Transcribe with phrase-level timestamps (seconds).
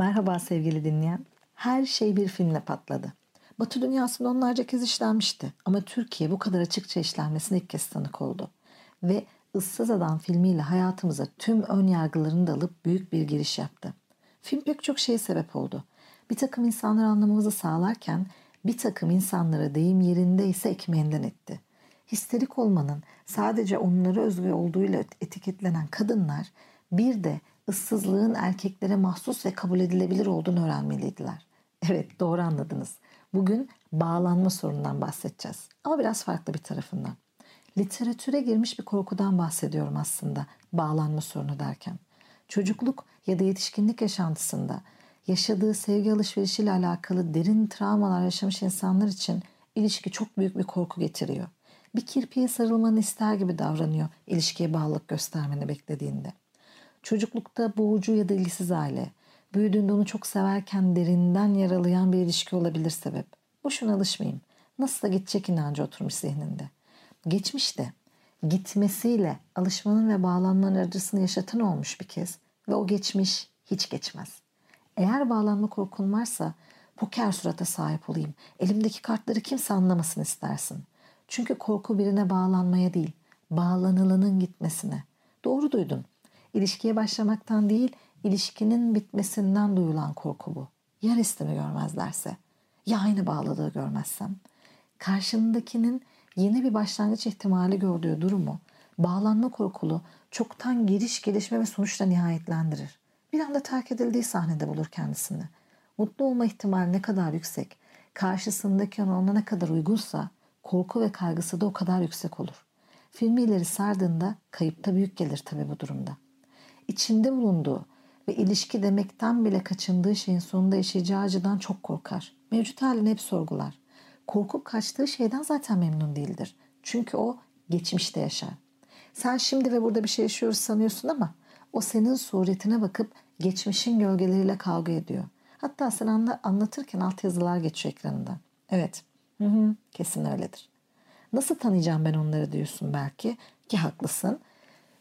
[0.00, 1.26] Merhaba sevgili dinleyen.
[1.54, 3.12] Her şey bir filmle patladı.
[3.58, 8.50] Batı dünyasında onlarca kez işlenmişti ama Türkiye bu kadar açıkça işlenmesine ilk kez tanık oldu.
[9.02, 9.24] Ve
[9.54, 13.94] Issız Adam filmiyle hayatımıza tüm ön yargılarını da alıp büyük bir giriş yaptı.
[14.42, 15.84] Film pek çok şeye sebep oldu.
[16.30, 18.26] Bir takım insanları anlamamızı sağlarken
[18.64, 21.60] bir takım insanlara deyim yerinde ise ekmeğinden etti.
[22.12, 26.46] Histerik olmanın sadece onlara özgü olduğuyla etiketlenen kadınlar
[26.92, 27.40] bir de
[27.70, 31.46] ıssızlığın erkeklere mahsus ve kabul edilebilir olduğunu öğrenmeliydiler.
[31.90, 32.94] Evet doğru anladınız.
[33.34, 35.68] Bugün bağlanma sorunundan bahsedeceğiz.
[35.84, 37.14] Ama biraz farklı bir tarafından.
[37.78, 41.98] Literatüre girmiş bir korkudan bahsediyorum aslında bağlanma sorunu derken.
[42.48, 44.82] Çocukluk ya da yetişkinlik yaşantısında
[45.26, 49.42] yaşadığı sevgi alışverişiyle alakalı derin travmalar yaşamış insanlar için
[49.74, 51.46] ilişki çok büyük bir korku getiriyor.
[51.94, 56.32] Bir kirpiye sarılmanı ister gibi davranıyor ilişkiye bağlılık göstermeni beklediğinde.
[57.02, 59.10] Çocuklukta boğucu ya da ilgisiz aile,
[59.54, 63.26] büyüdüğünde onu çok severken derinden yaralayan bir ilişki olabilir sebep.
[63.64, 64.40] Boşuna alışmayayım.
[64.78, 66.70] Nasıl da gidecek inancı oturmuş zihninde.
[67.28, 67.92] Geçmişte
[68.48, 72.38] gitmesiyle alışmanın ve bağlanmanın acısını yaşatan olmuş bir kez
[72.68, 74.28] ve o geçmiş hiç geçmez.
[74.96, 76.54] Eğer bağlanma korkun varsa
[76.96, 78.34] poker surata sahip olayım.
[78.58, 80.82] Elimdeki kartları kimse anlamasın istersin.
[81.28, 83.12] Çünkü korku birine bağlanmaya değil,
[83.50, 85.04] bağlanılanın gitmesine.
[85.44, 86.04] Doğru duydun.
[86.54, 90.68] İlişkiye başlamaktan değil, ilişkinin bitmesinden duyulan korku bu.
[91.02, 92.36] Ya restimi görmezlerse?
[92.86, 94.36] Ya aynı bağlılığı görmezsem?
[94.98, 96.02] Karşındakinin
[96.36, 98.60] yeni bir başlangıç ihtimali gördüğü durumu
[98.98, 102.98] bağlanma korkulu çoktan giriş, gelişme ve sonuçla nihayetlendirir.
[103.32, 105.42] Bir anda terk edildiği sahnede bulur kendisini.
[105.98, 107.76] Mutlu olma ihtimali ne kadar yüksek,
[108.14, 110.30] karşısındaki ona ne kadar uygunsa
[110.62, 112.66] korku ve kaygısı da o kadar yüksek olur.
[113.10, 116.16] Filmi ileri sardığında kayıp da büyük gelir tabii bu durumda.
[116.90, 117.84] İçinde bulunduğu
[118.28, 122.32] ve ilişki demekten bile kaçındığı şeyin sonunda yaşayacağı acıdan çok korkar.
[122.50, 123.78] Mevcut halini hep sorgular.
[124.26, 126.56] Korkup kaçtığı şeyden zaten memnun değildir.
[126.82, 127.38] Çünkü o
[127.68, 128.48] geçmişte yaşar.
[129.12, 131.34] Sen şimdi ve burada bir şey yaşıyoruz sanıyorsun ama
[131.72, 135.24] o senin suretine bakıp geçmişin gölgeleriyle kavga ediyor.
[135.58, 138.36] Hatta sen anla, anlatırken altyazılar geçiyor ekranında.
[138.70, 139.02] Evet,
[139.38, 140.68] hı hı, kesin öyledir.
[141.32, 143.36] Nasıl tanıyacağım ben onları diyorsun belki
[143.68, 144.40] ki haklısın.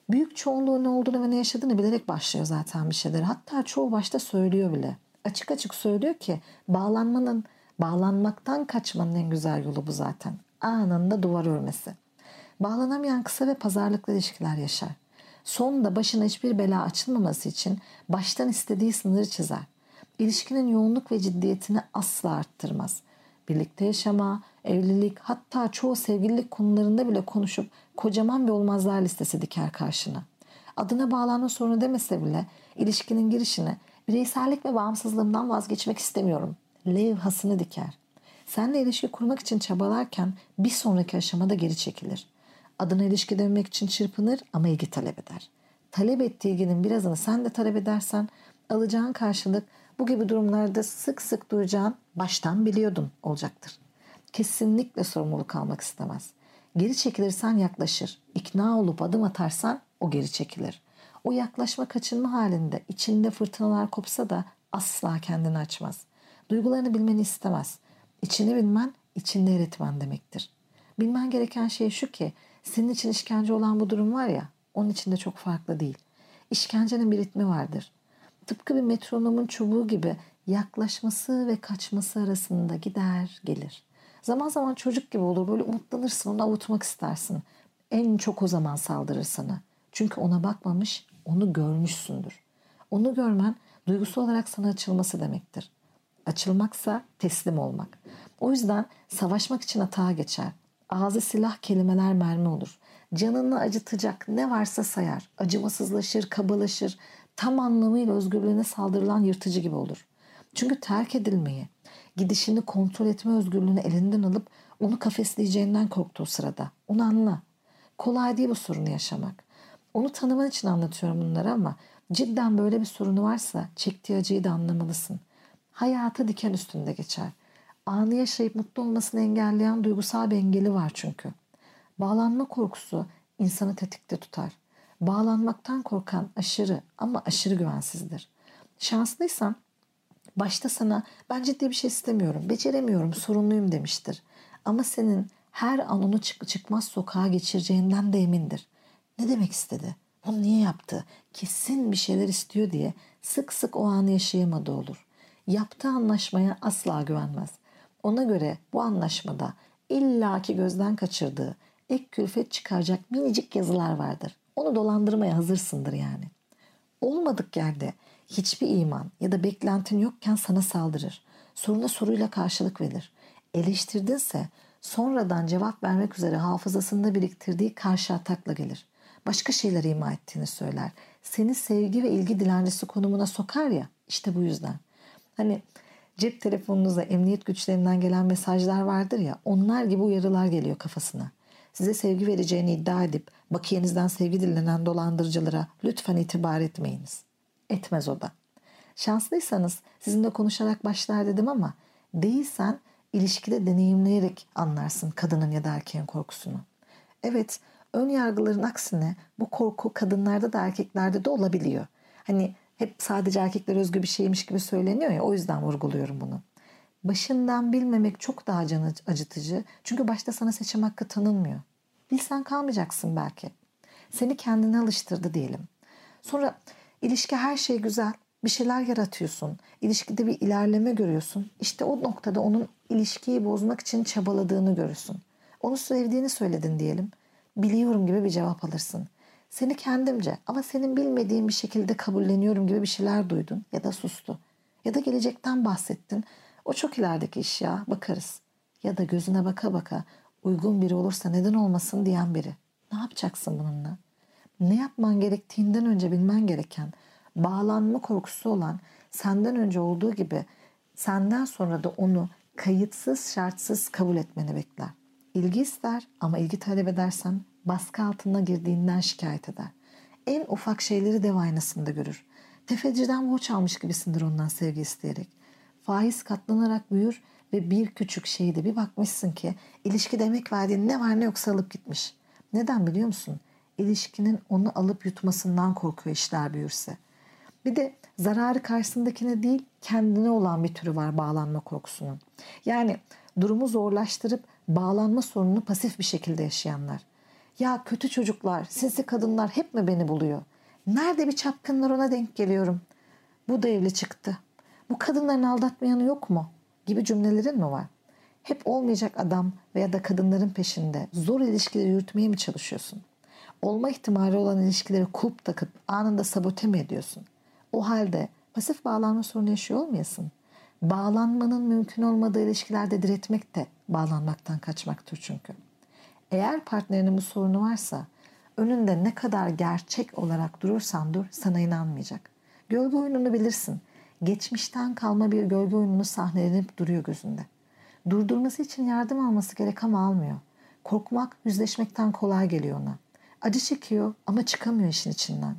[0.10, 3.22] Büyük çoğunluğu ne olduğunu ve ne yaşadığını bilerek başlıyor zaten bir şeyler.
[3.22, 4.98] Hatta çoğu başta söylüyor bile.
[5.26, 7.44] Açık açık söylüyor ki bağlanmanın,
[7.80, 10.34] bağlanmaktan kaçmanın en güzel yolu bu zaten.
[10.62, 11.94] Anında duvar örmesi.
[12.60, 14.90] Bağlanamayan kısa ve pazarlıklı ilişkiler yaşar.
[15.44, 19.64] Sonunda başına hiçbir bela açılmaması için baştan istediği sınırı çizer.
[20.20, 23.02] İlişkinin yoğunluk ve ciddiyetini asla arttırmaz.
[23.50, 30.24] Birlikte yaşama, evlilik hatta çoğu sevgililik konularında bile konuşup kocaman bir olmazlar listesi diker karşına.
[30.78, 33.78] Adına bağlanma sorunu demese bile ilişkinin girişine
[34.08, 36.56] bireysellik ve bağımsızlığımdan vazgeçmek istemiyorum.
[36.88, 37.98] Levhasını diker.
[38.46, 42.28] Seninle ilişki kurmak için çabalarken bir sonraki aşamada geri çekilir.
[42.80, 45.50] Adına ilişki dönmek için çırpınır ama ilgi talep eder.
[45.92, 48.30] Talep ettiği ilginin birazını sen de talep edersen
[48.70, 49.64] alacağın karşılık
[50.00, 53.80] bu gibi durumlarda sık sık duyacağın baştan biliyordun olacaktır.
[54.34, 56.30] Kesinlikle sorumluluk almak istemez.
[56.78, 58.20] Geri çekilirsen yaklaşır.
[58.36, 60.82] İkna olup adım atarsan o geri çekilir.
[61.24, 66.02] O yaklaşma kaçınma halinde içinde fırtınalar kopsa da asla kendini açmaz.
[66.50, 67.80] Duygularını bilmeni istemez.
[68.22, 70.50] İçini bilmen, içinde eritmen demektir.
[71.00, 75.18] Bilmen gereken şey şu ki senin için işkence olan bu durum var ya onun içinde
[75.18, 75.98] çok farklı değil.
[76.52, 77.92] İşkencenin bir ritmi vardır.
[78.46, 80.16] Tıpkı bir metronomun çubuğu gibi
[80.48, 83.84] yaklaşması ve kaçması arasında gider gelir.
[84.22, 87.44] Zaman zaman çocuk gibi olur böyle umutlanırsın onu avutmak istersin.
[87.92, 89.62] En çok o zaman saldırır sana.
[89.92, 92.40] Çünkü ona bakmamış onu görmüşsündür.
[92.92, 93.56] Onu görmen
[93.88, 95.72] duygusu olarak sana açılması demektir.
[96.26, 98.00] Açılmaksa teslim olmak.
[98.40, 100.52] O yüzden savaşmak için atağa geçer.
[100.90, 102.80] Ağzı silah kelimeler mermi olur.
[103.14, 105.30] Canını acıtacak ne varsa sayar.
[105.38, 106.98] Acımasızlaşır, kabalaşır.
[107.36, 110.06] Tam anlamıyla özgürlüğüne saldırılan yırtıcı gibi olur.
[110.56, 111.68] Çünkü terk edilmeyi,
[112.20, 114.48] gidişini kontrol etme özgürlüğünü elinden alıp
[114.80, 116.72] onu kafesleyeceğinden korktuğu sırada.
[116.88, 117.42] Onu anla.
[117.98, 119.44] Kolay değil bu sorunu yaşamak.
[119.94, 121.76] Onu tanıman için anlatıyorum bunları ama
[122.12, 125.20] cidden böyle bir sorunu varsa çektiği acıyı da anlamalısın.
[125.72, 127.30] Hayatı diken üstünde geçer.
[127.86, 131.30] Anı yaşayıp mutlu olmasını engelleyen duygusal bir engeli var çünkü.
[132.00, 133.06] Bağlanma korkusu
[133.40, 134.52] insanı tetikte tutar.
[135.02, 138.30] Bağlanmaktan korkan aşırı ama aşırı güvensizdir.
[138.80, 139.56] Şanslıysan
[140.40, 144.24] başta sana ben ciddi bir şey istemiyorum, beceremiyorum, sorunluyum demiştir.
[144.66, 148.68] Ama senin her an onu çık çıkmaz sokağa geçireceğinden de emindir.
[149.20, 149.96] Ne demek istedi?
[150.28, 151.06] Onu niye yaptı?
[151.34, 155.06] Kesin bir şeyler istiyor diye sık sık o anı yaşayamadı olur.
[155.48, 157.50] Yaptığı anlaşmaya asla güvenmez.
[158.04, 159.54] Ona göre bu anlaşmada
[159.90, 161.58] illaki gözden kaçırdığı,
[161.90, 164.36] ek külfet çıkaracak minicik yazılar vardır.
[164.56, 166.26] Onu dolandırmaya hazırsındır yani.
[167.02, 167.94] Olmadık yerde
[168.30, 171.22] hiçbir iman ya da beklentin yokken sana saldırır.
[171.56, 173.12] Soruna soruyla karşılık verir.
[173.54, 174.48] Eleştirdinse
[174.82, 178.86] sonradan cevap vermek üzere hafızasında biriktirdiği karşı atakla gelir.
[179.26, 180.92] Başka şeyler ima ettiğini söyler.
[181.24, 184.76] Seni sevgi ve ilgi dilencisi konumuna sokar ya işte bu yüzden.
[185.38, 185.62] Hani
[186.18, 191.32] cep telefonunuza emniyet güçlerinden gelen mesajlar vardır ya onlar gibi uyarılar geliyor kafasına.
[191.74, 197.29] Size sevgi vereceğini iddia edip bakiyenizden sevgi dilenen dolandırıcılara lütfen itibar etmeyiniz.
[197.70, 198.32] Etmez o da.
[198.96, 201.74] Şanslıysanız sizinle konuşarak başlar dedim ama
[202.14, 202.80] değilsen
[203.14, 206.60] ilişkide deneyimleyerek anlarsın kadının ya da erkeğin korkusunu.
[207.24, 207.60] Evet,
[207.94, 211.88] ön yargıların aksine bu korku kadınlarda da erkeklerde de olabiliyor.
[212.24, 216.42] Hani hep sadece erkekler özgü bir şeymiş gibi söyleniyor ya o yüzden vurguluyorum bunu.
[217.04, 219.64] Başından bilmemek çok daha can acıtıcı.
[219.84, 221.60] Çünkü başta sana seçim hakkı tanınmıyor.
[222.12, 223.50] Bilsen kalmayacaksın belki.
[224.12, 225.68] Seni kendine alıştırdı diyelim.
[226.22, 226.60] Sonra
[227.02, 228.14] ilişki her şey güzel.
[228.44, 229.58] Bir şeyler yaratıyorsun.
[229.82, 231.52] İlişkide bir ilerleme görüyorsun.
[231.60, 235.18] İşte o noktada onun ilişkiyi bozmak için çabaladığını görürsün.
[235.62, 237.12] Onu sevdiğini söyledin diyelim.
[237.58, 239.08] Biliyorum gibi bir cevap alırsın.
[239.50, 244.40] Seni kendimce ama senin bilmediğin bir şekilde kabulleniyorum gibi bir şeyler duydun ya da sustu.
[244.86, 246.24] Ya da gelecekten bahsettin.
[246.66, 248.42] O çok ilerideki iş ya bakarız.
[248.84, 250.04] Ya da gözüne baka baka
[250.44, 252.56] uygun biri olursa neden olmasın diyen biri.
[252.94, 253.98] Ne yapacaksın bununla?
[254.60, 256.94] Ne yapman gerektiğinden önce bilmen gereken,
[257.36, 258.80] bağlanma korkusu olan,
[259.12, 260.46] senden önce olduğu gibi
[260.96, 264.90] senden sonra da onu kayıtsız şartsız kabul etmeni bekler.
[265.34, 269.68] İlgi ister ama ilgi talep edersen baskı altına girdiğinden şikayet eder.
[270.28, 272.26] En ufak şeyleri dev aynasında görür.
[272.68, 275.28] Tefeciden borç almış gibisindir ondan sevgi isteyerek.
[275.84, 277.24] Faiz katlanarak büyür
[277.54, 281.72] ve bir küçük şeyde bir bakmışsın ki ilişki demek verdiğin ne var ne yoksa alıp
[281.72, 282.16] gitmiş.
[282.54, 283.40] Neden biliyor musun?
[283.80, 286.98] İlişkinin onu alıp yutmasından korkuyor işler büyürse.
[287.66, 292.20] Bir de zararı karşısındakine değil kendine olan bir türü var bağlanma korkusunun.
[292.66, 292.98] Yani
[293.42, 297.02] durumu zorlaştırıp bağlanma sorununu pasif bir şekilde yaşayanlar.
[297.60, 300.42] Ya kötü çocuklar, sinsi kadınlar hep mi beni buluyor?
[300.88, 302.82] Nerede bir çapkınlar ona denk geliyorum.
[303.48, 304.38] Bu da evli çıktı.
[304.90, 306.50] Bu kadınların aldatmayanı yok mu?
[306.86, 307.86] Gibi cümlelerin mi var?
[308.44, 313.02] Hep olmayacak adam veya da kadınların peşinde zor ilişkileri yürütmeye mi çalışıyorsun?
[313.62, 317.24] Olma ihtimali olan ilişkileri kulp takıp anında sabote mi ediyorsun?
[317.74, 320.32] O halde pasif bağlanma sorunu yaşıyor olmayasın.
[320.82, 325.54] Bağlanmanın mümkün olmadığı ilişkilerde diretmek de bağlanmaktan kaçmaktır çünkü.
[326.32, 328.06] Eğer partnerinin bu sorunu varsa
[328.58, 332.30] önünde ne kadar gerçek olarak durursan dur sana inanmayacak.
[332.70, 333.82] Gölge oyununu bilirsin.
[334.24, 337.42] Geçmişten kalma bir gölge oyununu sahnelenip duruyor gözünde.
[338.10, 340.38] Durdurması için yardım alması gerek ama almıyor.
[340.84, 342.98] Korkmak yüzleşmekten kolay geliyor ona.
[343.42, 345.56] Acı çekiyor ama çıkamıyor işin içinden.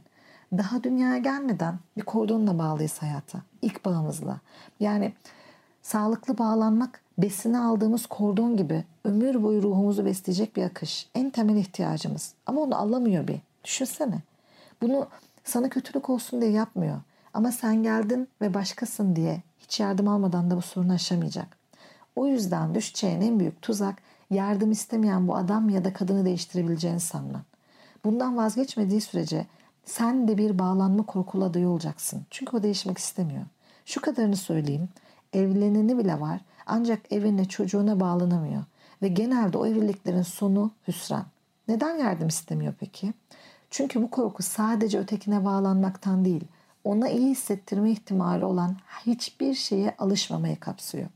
[0.52, 3.42] Daha dünyaya gelmeden bir kordonla bağlıyız hayata.
[3.62, 4.40] İlk bağımızla.
[4.80, 5.12] Yani
[5.82, 11.08] sağlıklı bağlanmak besini aldığımız kordon gibi ömür boyu ruhumuzu besleyecek bir akış.
[11.14, 12.34] En temel ihtiyacımız.
[12.46, 13.40] Ama onu alamıyor bir.
[13.64, 14.22] Düşünsene.
[14.82, 15.08] Bunu
[15.44, 17.00] sana kötülük olsun diye yapmıyor.
[17.34, 21.56] Ama sen geldin ve başkasın diye hiç yardım almadan da bu sorunu aşamayacak.
[22.16, 23.96] O yüzden düşeceğin en büyük tuzak
[24.30, 27.42] yardım istemeyen bu adam ya da kadını değiştirebileceğini sanman.
[28.04, 29.46] Bundan vazgeçmediği sürece
[29.84, 32.22] sen de bir bağlanma korkulu adayı olacaksın.
[32.30, 33.44] Çünkü o değişmek istemiyor.
[33.84, 34.88] Şu kadarını söyleyeyim.
[35.32, 38.64] Evleneni bile var ancak evine çocuğuna bağlanamıyor.
[39.02, 41.24] Ve genelde o evliliklerin sonu hüsran.
[41.68, 43.14] Neden yardım istemiyor peki?
[43.70, 46.44] Çünkü bu korku sadece ötekine bağlanmaktan değil,
[46.84, 48.76] ona iyi hissettirme ihtimali olan
[49.06, 51.08] hiçbir şeye alışmamayı kapsıyor.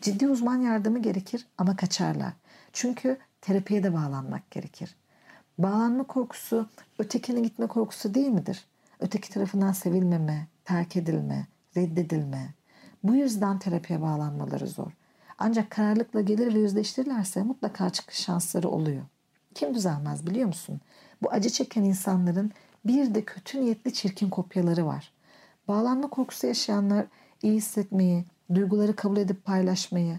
[0.00, 2.32] Ciddi uzman yardımı gerekir ama kaçarlar.
[2.72, 4.94] Çünkü terapiye de bağlanmak gerekir.
[5.62, 8.64] Bağlanma korkusu ötekine gitme korkusu değil midir?
[9.00, 12.54] Öteki tarafından sevilmeme, terk edilme, reddedilme.
[13.02, 14.92] Bu yüzden terapiye bağlanmaları zor.
[15.38, 19.02] Ancak kararlılıkla gelir ve yüzleştirirlerse mutlaka çıkış şansları oluyor.
[19.54, 20.80] Kim düzelmez biliyor musun?
[21.22, 22.52] Bu acı çeken insanların
[22.84, 25.12] bir de kötü niyetli çirkin kopyaları var.
[25.68, 27.06] Bağlanma korkusu yaşayanlar
[27.42, 30.18] iyi hissetmeyi, duyguları kabul edip paylaşmayı,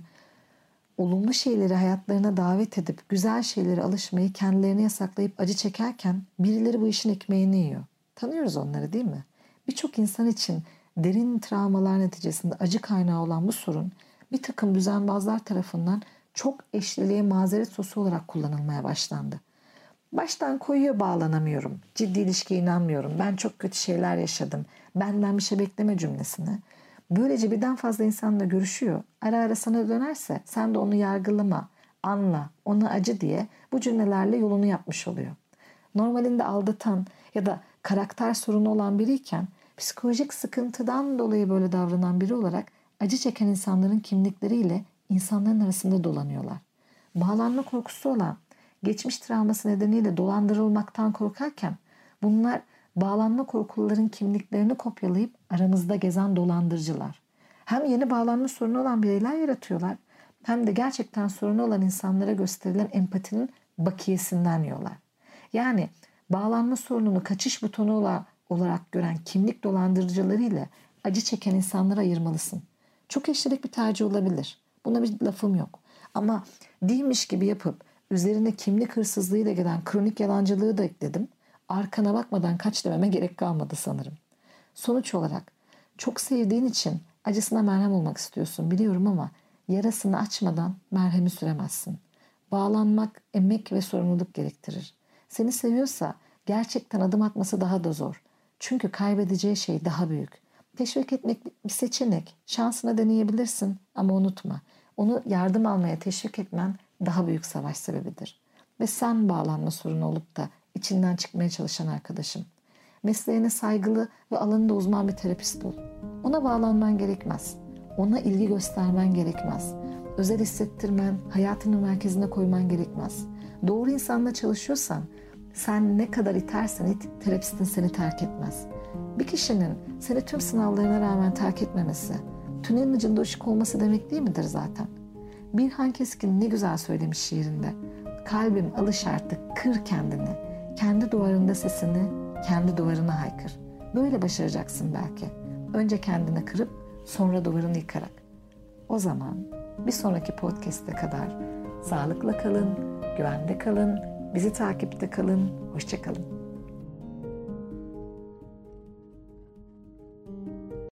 [1.03, 7.09] olumlu şeyleri hayatlarına davet edip güzel şeylere alışmayı kendilerine yasaklayıp acı çekerken birileri bu işin
[7.09, 7.83] ekmeğini yiyor.
[8.15, 9.23] Tanıyoruz onları değil mi?
[9.67, 10.63] Birçok insan için
[10.97, 13.91] derin travmalar neticesinde acı kaynağı olan bu sorun
[14.31, 16.01] bir takım düzenbazlar tarafından
[16.33, 19.39] çok eşliliğe mazeret sosu olarak kullanılmaya başlandı.
[20.13, 21.79] Baştan koyuyor bağlanamıyorum.
[21.95, 23.11] Ciddi ilişkiye inanmıyorum.
[23.19, 24.65] Ben çok kötü şeyler yaşadım.
[24.95, 26.59] Benden bir şey bekleme cümlesini.
[27.11, 29.03] Böylece birden fazla insanla görüşüyor.
[29.21, 31.69] Ara ara sana dönerse sen de onu yargılama,
[32.03, 35.31] anla, ona acı diye bu cümlelerle yolunu yapmış oluyor.
[35.95, 37.05] Normalinde aldatan
[37.35, 43.47] ya da karakter sorunu olan biriyken psikolojik sıkıntıdan dolayı böyle davranan biri olarak acı çeken
[43.47, 46.57] insanların kimlikleriyle insanların arasında dolanıyorlar.
[47.15, 48.37] Bağlanma korkusu olan,
[48.83, 51.75] geçmiş travması nedeniyle dolandırılmaktan korkarken
[52.23, 52.61] bunlar
[52.95, 57.21] bağlanma korkuların kimliklerini kopyalayıp aramızda gezen dolandırıcılar.
[57.65, 59.97] Hem yeni bağlanma sorunu olan bireyler yaratıyorlar
[60.43, 64.93] hem de gerçekten sorunu olan insanlara gösterilen empatinin bakiyesinden yiyorlar.
[65.53, 65.89] Yani
[66.29, 70.69] bağlanma sorununu kaçış butonu olarak gören kimlik dolandırıcıları ile
[71.03, 72.61] acı çeken insanları ayırmalısın.
[73.09, 74.57] Çok eşlilik bir tercih olabilir.
[74.85, 75.79] Buna bir lafım yok.
[76.13, 76.43] Ama
[76.81, 81.27] değilmiş gibi yapıp üzerine kimlik hırsızlığıyla gelen kronik yalancılığı da ekledim.
[81.73, 84.13] Arkana bakmadan kaç dememe gerek kalmadı sanırım.
[84.73, 85.51] Sonuç olarak
[85.97, 89.31] çok sevdiğin için acısına merhem olmak istiyorsun biliyorum ama
[89.67, 91.97] yarasını açmadan merhemi süremezsin.
[92.51, 94.93] Bağlanmak emek ve sorumluluk gerektirir.
[95.29, 96.15] Seni seviyorsa
[96.45, 98.23] gerçekten adım atması daha da zor.
[98.59, 100.41] Çünkü kaybedeceği şey daha büyük.
[100.77, 102.35] Teşvik etmek bir seçenek.
[102.45, 104.61] Şansına deneyebilirsin ama unutma.
[104.97, 106.75] Onu yardım almaya teşvik etmen
[107.05, 108.41] daha büyük savaş sebebidir.
[108.79, 112.45] Ve sen bağlanma sorunu olup da içinden çıkmaya çalışan arkadaşım.
[113.03, 115.73] Mesleğine saygılı ve alanında uzman bir terapist ol.
[116.23, 117.55] Ona bağlanman gerekmez.
[117.97, 119.73] Ona ilgi göstermen gerekmez.
[120.17, 123.25] Özel hissettirmen, hayatının merkezine koyman gerekmez.
[123.67, 125.03] Doğru insanla çalışıyorsan
[125.53, 128.65] sen ne kadar itersen it, terapistin seni terk etmez.
[129.19, 132.13] Bir kişinin seni tüm sınavlarına rağmen terk etmemesi,
[132.63, 134.87] tünelin ucunda ışık olması demek değil midir zaten?
[135.53, 137.73] Birhan Keskin ne güzel söylemiş şiirinde.
[138.25, 140.52] Kalbim alış artık, kır kendini.
[140.83, 142.03] Kendi duvarında sesini,
[142.47, 143.59] kendi duvarına haykır.
[143.95, 145.25] Böyle başaracaksın belki.
[145.73, 146.69] Önce kendini kırıp
[147.05, 148.11] sonra duvarını yıkarak.
[148.89, 149.37] O zaman
[149.85, 151.37] bir sonraki podcast'e kadar
[151.83, 152.69] sağlıkla kalın,
[153.17, 153.99] güvende kalın,
[154.35, 156.32] bizi takipte kalın, hoşçakalın.